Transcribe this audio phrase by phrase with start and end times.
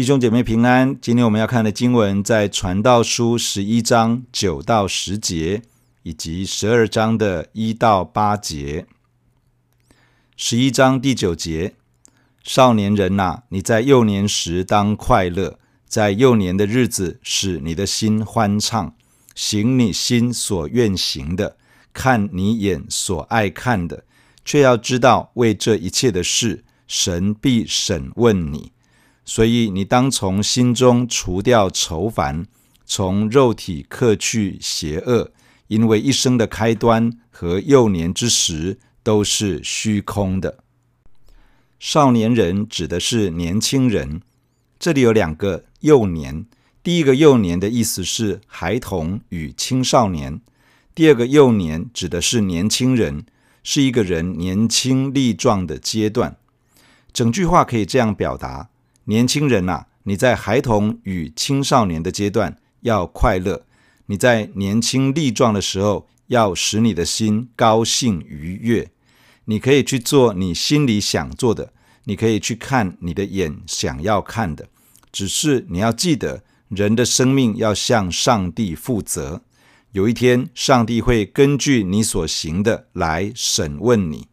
[0.00, 0.98] 弟兄姐妹平安。
[0.98, 5.60] 今天我们要看的经文在《传道书》十一章九到十节，
[6.04, 8.86] 以及十二章的一到八节。
[10.38, 11.74] 十一章第九节：
[12.42, 18.94] 少年人呐、你在幼年时当快乐，在幼年的日子使你的心欢畅，
[19.34, 21.58] 行你心所愿行的，
[21.92, 24.04] 看你眼所爱看的，
[24.46, 28.72] 却要知道为这一切的事，神必审问你。
[29.30, 32.48] 所以你当从心中除掉愁烦，
[32.84, 35.30] 从肉体克去邪恶，
[35.68, 40.64] 因为一生的开端和幼年之时都是虚空的。
[41.78, 44.20] 少年人指的是年轻人，
[44.80, 46.44] 这里有两个幼年。
[46.82, 50.40] 第一个幼年的意思是孩童与青少年，
[50.92, 53.24] 第二个幼年指的是年轻人，
[53.62, 56.36] 是一个人年轻力壮的阶段。
[57.12, 58.69] 整句话可以这样表达。
[59.10, 63.64] 年轻人呐、啊，你在孩童与青少年的阶段要快乐；
[64.06, 68.88] 你在年轻力壮的时候，要使你的心高兴愉悦。
[69.46, 71.72] 你可以去做你心里想做的，
[72.04, 74.68] 你可以去看你的眼想要看的。
[75.10, 79.42] 只是你要记得，人的生命要向上帝负责。
[79.90, 84.28] 有一天，上帝会根据你所行的来审问你。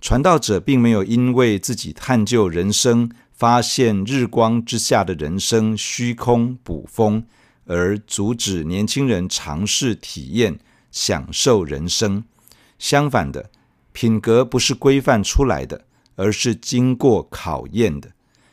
[0.00, 3.10] 传道者并没有因为自己探究人生。
[3.42, 7.26] 发现日光之下的人生虚空捕风，
[7.66, 10.60] 而阻止年轻人尝试体验、
[10.92, 12.22] 享受人生。
[12.78, 13.50] 相反的，
[13.90, 18.12] 品格不是规范出来的，而是经过考验的。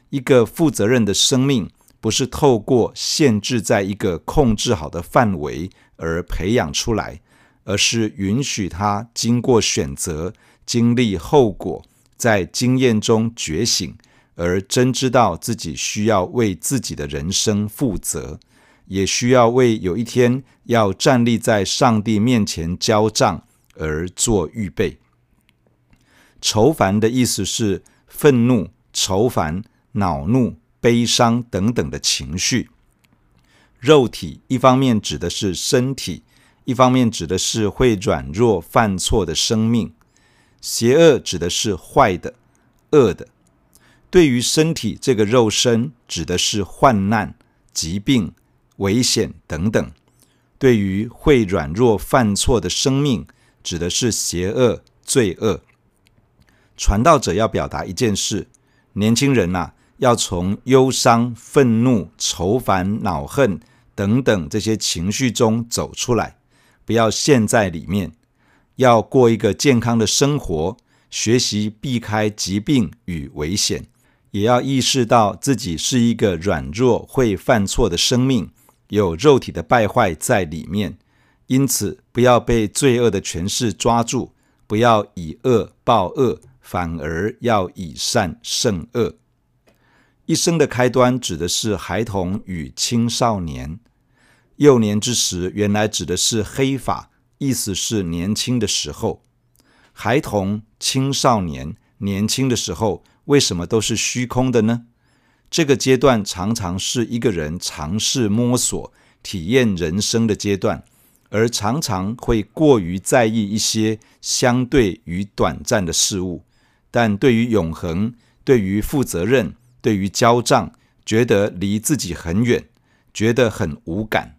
[0.09, 1.69] 一个负责任的生命，
[2.01, 7.21] 不是透过限制在一个控制好的范围而培养出来，
[7.63, 10.33] 而是允许他经过选择、
[10.65, 11.85] 经历后果，
[12.17, 13.95] 在经验中觉醒。
[14.39, 18.39] 而真知道自己需要为自己的人生负责，
[18.85, 23.43] 也需要为有一天要站立在上帝面前交账
[23.75, 24.97] 而做预备。
[26.39, 29.61] 愁烦的意思是愤怒、愁烦、
[29.91, 32.69] 恼怒、悲伤等等的情绪。
[33.77, 36.23] 肉体一方面指的是身体，
[36.63, 39.93] 一方面指的是会软弱犯错的生命。
[40.61, 42.35] 邪恶指的是坏的、
[42.91, 43.27] 恶的。
[44.11, 47.35] 对于身体这个肉身，指的是患难、
[47.71, 48.33] 疾病、
[48.77, 49.91] 危险等等；
[50.57, 53.27] 对于会软弱犯错的生命，
[53.61, 55.61] 指的是邪恶、罪恶。
[56.75, 58.47] 传道者要表达一件事：
[58.93, 63.59] 年轻人呐、啊，要从忧伤、愤怒、愁烦、恼恨
[63.93, 66.37] 等等这些情绪中走出来，
[66.83, 68.11] 不要陷在里面，
[68.77, 70.77] 要过一个健康的生活，
[71.11, 73.85] 学习避开疾病与危险。
[74.31, 78.51] 也要意识到自己是一个软弱、会犯错的生命，
[78.89, 80.99] 有肉体的败坏在里面，
[81.47, 84.33] 因此不要被罪恶的权势抓住，
[84.67, 89.15] 不要以恶报恶，反而要以善胜恶。
[90.27, 93.79] 一生的开端指的是孩童与青少年，
[94.57, 97.09] 幼年之时原来指的是黑发，
[97.39, 99.23] 意思是年轻的时候。
[99.91, 103.03] 孩童、青少年，年轻的时候。
[103.29, 104.85] 为什么都是虚空的呢？
[105.51, 108.91] 这个阶段常常是一个人尝试摸索、
[109.21, 110.83] 体验人生的阶段，
[111.29, 116.43] 而常常会过于在意一些相对于短暂的事物，
[116.89, 120.71] 但对于永恒、对于负责任、对于交账，
[121.05, 122.65] 觉得离自己很远，
[123.13, 124.37] 觉得很无感。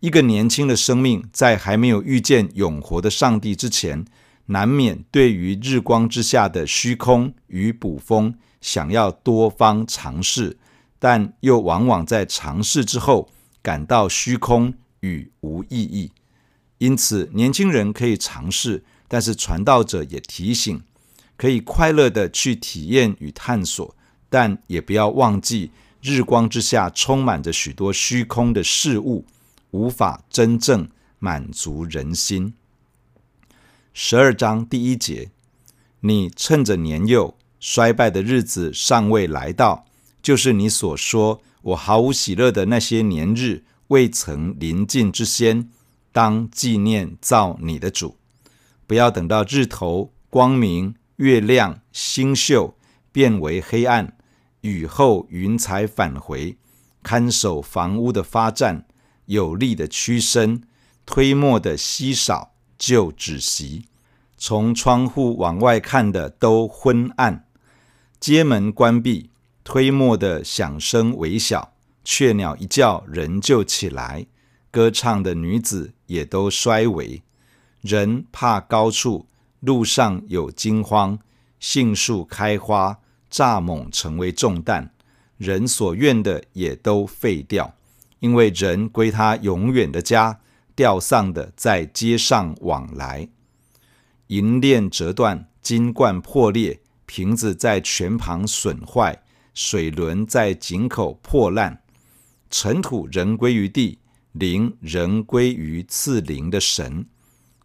[0.00, 4.04] 一个年轻的生命，在还没有遇见永活的上帝之前，
[4.50, 10.58] 难免对于日光之下的虚空与捕风，想要多方尝试，
[10.98, 13.30] 但又往往在尝试之后
[13.62, 16.10] 感到虚空与无意义。
[16.78, 20.82] 因此，年轻人可以尝试，但是传道者也提醒，
[21.36, 23.94] 可以快乐地去体验与探索，
[24.28, 25.70] 但也不要忘记
[26.02, 29.24] 日光之下充满着许多虚空的事物，
[29.70, 30.88] 无法真正
[31.20, 32.54] 满足人心。
[33.92, 35.30] 十二章第一节，
[36.00, 39.84] 你趁着年幼，衰败的日子尚未来到，
[40.22, 45.68] 就是你所说我毫无喜乐的那些年日未曾临近之先，
[46.12, 48.16] 当纪念造你的主。
[48.86, 52.74] 不要等到日头光明、月亮星宿
[53.10, 54.16] 变为黑暗，
[54.60, 56.56] 雨后云彩返回，
[57.02, 58.86] 看守房屋的发展，
[59.26, 60.62] 有力的屈伸，
[61.04, 62.49] 推磨的稀少。
[62.80, 63.84] 就止息，
[64.38, 67.44] 从窗户往外看的都昏暗，
[68.18, 69.28] 街门关闭，
[69.62, 74.24] 推磨的响声微小，雀鸟一叫人就起来，
[74.70, 77.22] 歌唱的女子也都衰微。
[77.82, 79.26] 人怕高处，
[79.60, 81.18] 路上有惊慌，
[81.58, 82.98] 杏树开花，
[83.30, 84.94] 蚱蜢成为重担，
[85.36, 87.74] 人所愿的也都废掉，
[88.20, 90.40] 因为人归他永远的家，
[90.80, 93.28] 吊丧的在街上往来。
[94.28, 99.22] 银链折断，金冠破裂，瓶子在泉旁损坏，
[99.52, 101.82] 水轮在井口破烂。
[102.48, 103.98] 尘土仍归于地，
[104.32, 107.04] 灵仍归于赐灵的神。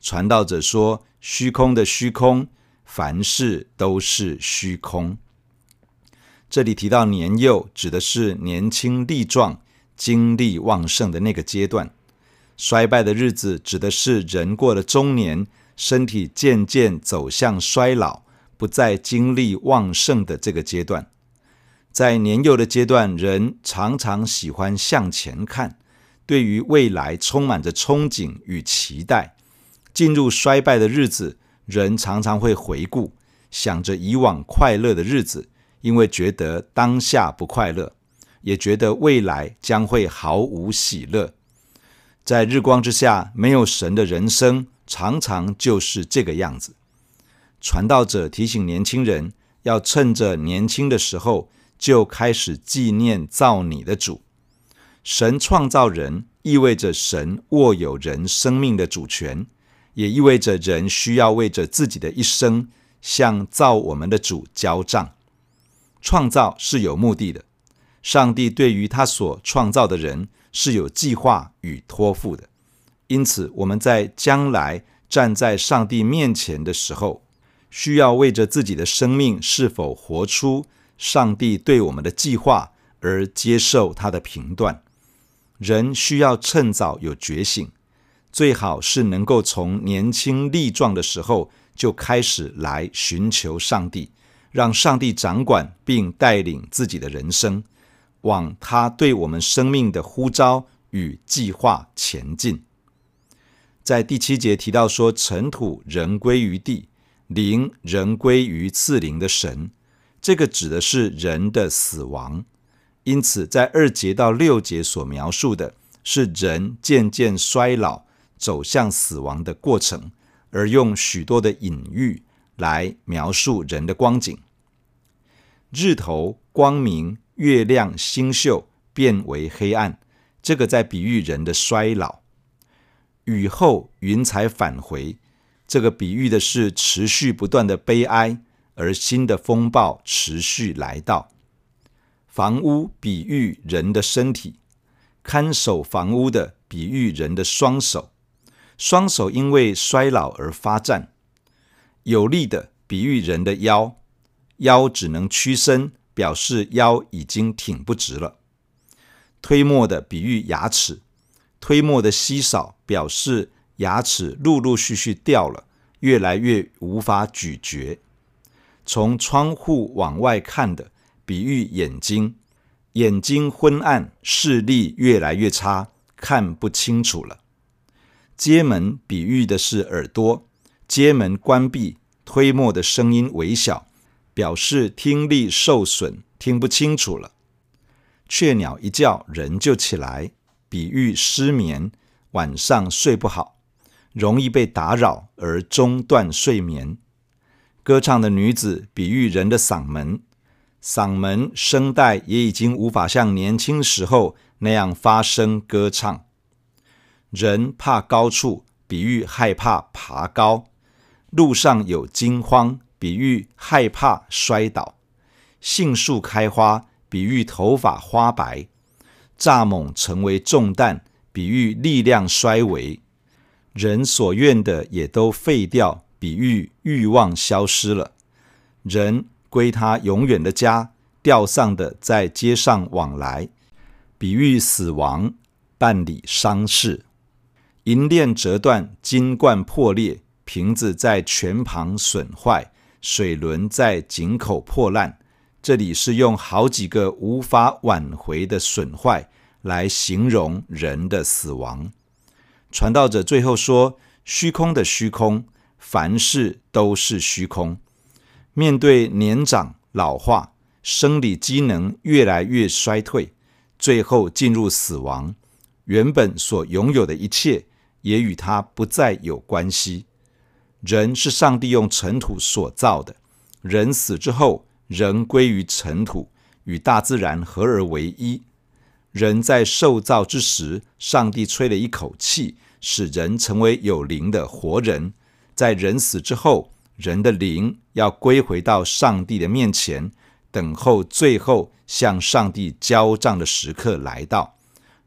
[0.01, 2.50] 传道者说：“虚空的虚空，
[2.83, 5.17] 凡事都是虚空。”
[6.51, 9.62] 这里提到年幼，指的是年轻力壮、
[9.95, 11.94] 精力旺盛的那个阶段；
[12.57, 15.48] 衰败的日子，指的是人过了中年。
[15.78, 18.22] 身体渐渐走向衰老，
[18.56, 21.07] 不再精力旺盛的这个阶段，
[21.92, 25.78] 在年幼的阶段，人常常喜欢向前看，
[26.25, 29.36] 对于未来充满着憧憬与期待。
[29.94, 33.12] 进入衰败的日子，人常常会回顾，
[33.51, 35.50] 想着以往快乐的日子，
[35.81, 37.92] 因为觉得当下不快乐，
[38.44, 41.35] 也觉得未来将会毫无喜乐。
[42.25, 44.68] 在日光之下，没有神的人生。
[44.88, 46.75] 常常就是这个样子。
[47.60, 49.33] 传道者提醒年轻人，
[49.63, 51.50] 要趁着年轻的时候
[51.80, 54.22] 就开始纪念造你的主。
[55.04, 59.48] 神创造人，意味着神握有人生命的主权，
[59.95, 62.69] 也意味着人需要为着自己的一生
[63.01, 65.13] 向造我们的主交账。
[66.01, 67.45] 创造是有目的的，
[68.04, 72.48] 上帝对于他所创造的人是有计划与托付的。
[73.07, 77.22] 因此，我们在将来站在上帝面前的时候，
[77.69, 80.66] 需要为着自己的生命是否活出
[80.98, 82.72] 上帝对我们的计划
[83.02, 84.81] 而接受他的评断。
[85.57, 87.69] 人需要趁早有觉醒，
[88.31, 94.10] 最好是能够从年轻力壮的时候就开始来寻求上帝，
[94.51, 97.63] 让上帝掌管并带领自己的人生，
[98.25, 102.63] 往他对我们生命的呼召与计划前进。
[103.83, 106.89] 在第七节提到说，尘土仍归于地，
[107.27, 109.69] 灵仍归于赐灵的神。
[110.19, 112.45] 这个指的是人的死亡。
[113.04, 118.06] 因此，在二节到六节所描述的是人渐渐衰老、
[118.36, 120.12] 走向死亡的过程，
[120.50, 122.24] 而用许多的隐喻
[122.56, 124.36] 来描述人的光景。
[125.69, 130.00] 日头光明，月亮星宿变为黑暗，
[130.42, 132.20] 这个在比喻人的衰老。
[133.26, 135.18] 雨后云彩返回，
[135.68, 138.40] 这个比喻的是持续不断的悲哀，
[138.76, 141.30] 而新的风暴持续来到。
[142.28, 144.60] 房屋比喻人的身体，
[145.24, 148.12] 看守房屋的比喻人的双手，
[148.78, 151.12] 双手因为衰老而发颤。
[152.04, 153.98] 有力的比喻人的腰，
[154.58, 158.39] 腰只能屈伸，表示腰已经挺不直了。
[159.43, 161.01] 推磨的比喻牙齿。
[161.60, 165.65] 推磨的稀少，表示牙齿陆陆续续掉了，
[166.01, 168.00] 越来越无法咀嚼。
[168.86, 170.91] 从窗户往外看的，
[171.25, 172.36] 比喻眼睛，
[172.93, 177.39] 眼睛昏暗，视力越来越差，看不清楚了。
[178.38, 180.48] 街门比喻的是耳朵，
[180.88, 183.88] 街门关闭，推磨的声音微小，
[184.36, 187.32] 表示听力受损，听不清楚了。
[188.30, 190.32] 雀鸟一叫，人就起来。
[190.68, 191.92] 比喻失眠，
[192.32, 193.60] 晚上睡不好，
[194.12, 196.98] 容易被打扰而中断睡眠。
[197.82, 200.22] 歌唱的女子，比喻人的嗓门，
[200.84, 206.25] 嗓门声带也已经无法像年轻时候那样发声歌唱。
[207.30, 210.65] 人怕高处，比喻害怕爬高。
[211.30, 214.95] 路上有惊慌，比喻害怕摔倒。
[215.62, 218.65] 杏树开花，比喻头发花白。
[219.38, 223.01] 蚱蜢成为重担，比喻力量衰微；
[223.74, 228.13] 人所愿的也都废掉，比喻欲望消失了。
[228.81, 230.89] 人归他永远的家，
[231.21, 233.47] 吊丧的在街上往来，
[234.17, 235.35] 比喻死亡，
[235.77, 237.05] 办理丧事。
[237.83, 242.71] 银链折断，金冠破裂，瓶子在泉旁损坏，
[243.07, 245.19] 水轮在井口破烂。
[245.62, 249.29] 这里是用好几个无法挽回的损坏
[249.62, 251.91] 来形容人的死亡。
[252.71, 255.45] 传道者最后说：“虚空的虚空，
[255.77, 257.77] 凡事都是虚空。”
[258.55, 263.33] 面对年长老化，生理机能越来越衰退，
[263.77, 265.35] 最后进入死亡。
[265.83, 267.65] 原本所拥有的一切
[268.01, 270.05] 也与他不再有关系。
[270.86, 273.15] 人是上帝用尘土所造的，
[273.63, 276.30] 人死之后人归于尘土，
[276.65, 278.44] 与大自然合而为一。
[279.12, 285.13] 人在受造之时，上帝吹了一口气，使人成为有灵的活人。
[285.56, 290.12] 在人死之后，人的灵要归回到上帝的面前，
[290.51, 294.58] 等候最后向上帝交账的时刻来到。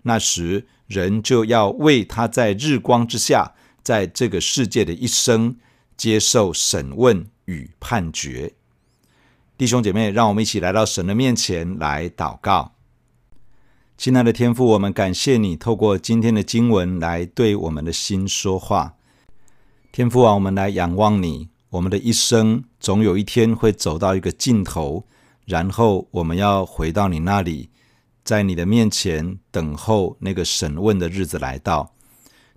[0.03, 3.53] 那时，人就要为他在日光之下，
[3.85, 5.57] 在这个世界的一生，
[5.99, 8.55] 接受审问与判决。
[9.59, 12.73] 弟兄姐妹，让我们一起来到神的面前来祷告。
[13.99, 18.95] 亲爱的天父，我们感谢你透过今天的经文来对我们的心说话。
[19.91, 21.49] 天父啊，我们来仰望你。
[21.71, 25.05] 我们的一生总有一天会走到一个尽头，
[25.45, 27.69] 然后我们要回到你那里，
[28.23, 31.93] 在你的面前等候那个审问的日子来到。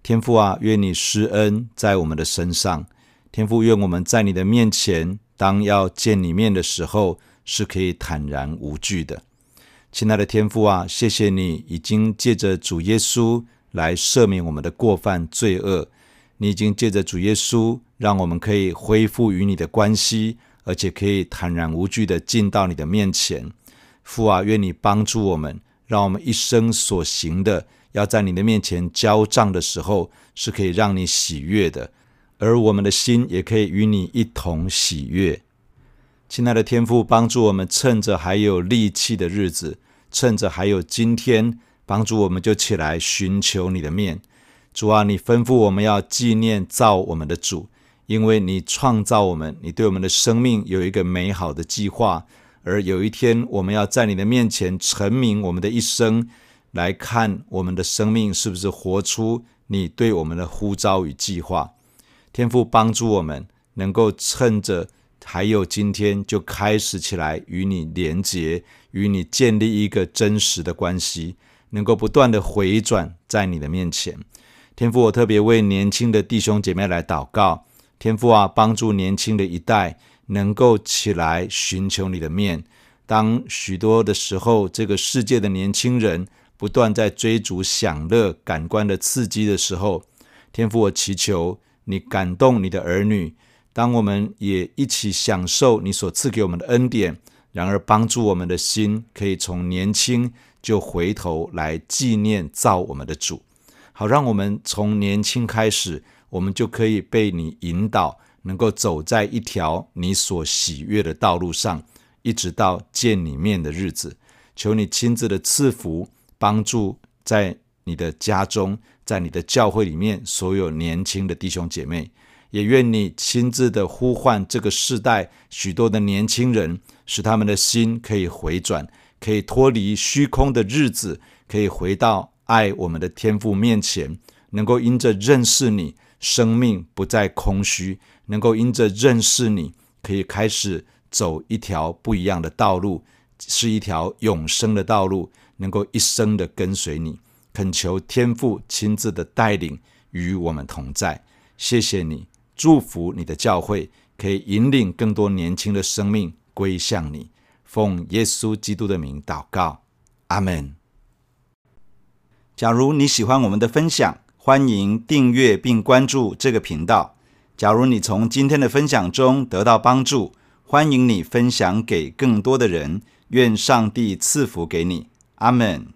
[0.03, 2.85] 天父啊，愿你施恩在我们的身上。
[3.31, 9.23] 天父，愿我们在你的面前，当要见你面的时候，是可以坦然无惧的。
[9.89, 15.87] 亲爱的天父啊，谢谢你已经借着主耶稣来赦免我们的过犯罪恶。
[16.39, 23.49] 你已经借着主耶稣，让我们可以恢复与你的关系，而且可以坦然无惧的进到你的面前。
[24.03, 31.93] 父啊，愿你帮助我们，让我们一生所行的，要在你的面前交账的时候，是可以让你喜悦的，
[32.41, 35.43] 而我们的心也可以与你一同喜悦。
[36.27, 39.77] 亲爱的天父，帮助我们趁着还有力气的日子，
[40.11, 44.21] 趁着还有今天，帮助我们就起来寻求你的面。
[44.73, 47.69] 主啊，你吩咐我们要纪念造我们的主，
[48.07, 52.25] 因为你创造我们，你对我们的生命有一个美好的计划。
[52.63, 56.27] 而有一天，我们要在你的面前陈明我们的一生，
[56.71, 61.73] 来看我们的生命是不是活出你对我们的呼召与计划。
[62.33, 64.87] 天父帮助我们，能够趁着
[65.23, 71.35] 还有今天，就开始起来与你连结，与你建立一个真实的关系，
[71.71, 74.17] 能够不断的回转在你的面前。
[74.75, 77.65] 天父，我特别为年轻的弟兄姐妹来祷告。
[77.99, 82.63] 天父啊，帮助年轻的一代能够起来寻求你的面。
[83.05, 90.03] 当许多的时候，这个世界的年轻人不断在追逐享乐、感官的刺激的时候，
[90.51, 91.59] 天父，我祈求
[91.91, 93.35] 你感动你的儿女。
[93.73, 97.17] 当我们也一起享受你所赐给我们的恩典，
[97.51, 103.41] 然而帮助我们的心可以从年轻就回头来纪念造我们的主。
[103.93, 111.83] 好，让我们从年轻开始，我们就可以被你引导，能够走在一条你所喜悦的道路上，
[112.23, 114.17] 一直到见你面的日子。
[114.55, 117.55] 求你亲自的赐福，帮助在
[117.85, 118.77] 你的家中，
[119.11, 122.09] 在你的教会里面所有年轻的弟兄姐妹，
[122.51, 128.87] 也愿你亲自的呼唤这个世代许多的年轻人，使他们的心可以回转，
[129.19, 132.31] 可以脱离虚空的日子，可以回到。
[132.45, 134.17] 爱我们的天父面前，
[134.51, 143.03] 能够因着认识你，生命不再空虚；能够因着认识你，可以开始走一条不一样的道路，
[143.45, 147.19] 是一条永生的道路，能够一生的跟随你。
[147.53, 149.79] 恳求天父亲自的带领
[150.11, 151.23] 与我们同在。
[151.57, 157.29] 谢谢你，祝福你的教会，可以引领更多年轻的生命归向你。
[157.63, 159.83] 奉耶稣基督的名祷告，
[160.27, 160.75] 阿门。
[162.55, 167.15] 假如你喜欢我们的分享，欢迎订阅并关注这个频道。
[167.55, 173.01] 假如你从今天的分享中得到帮助，欢迎你分享给更多的人。
[173.29, 175.07] 愿上帝赐福给你。
[175.35, 175.93] 阿门。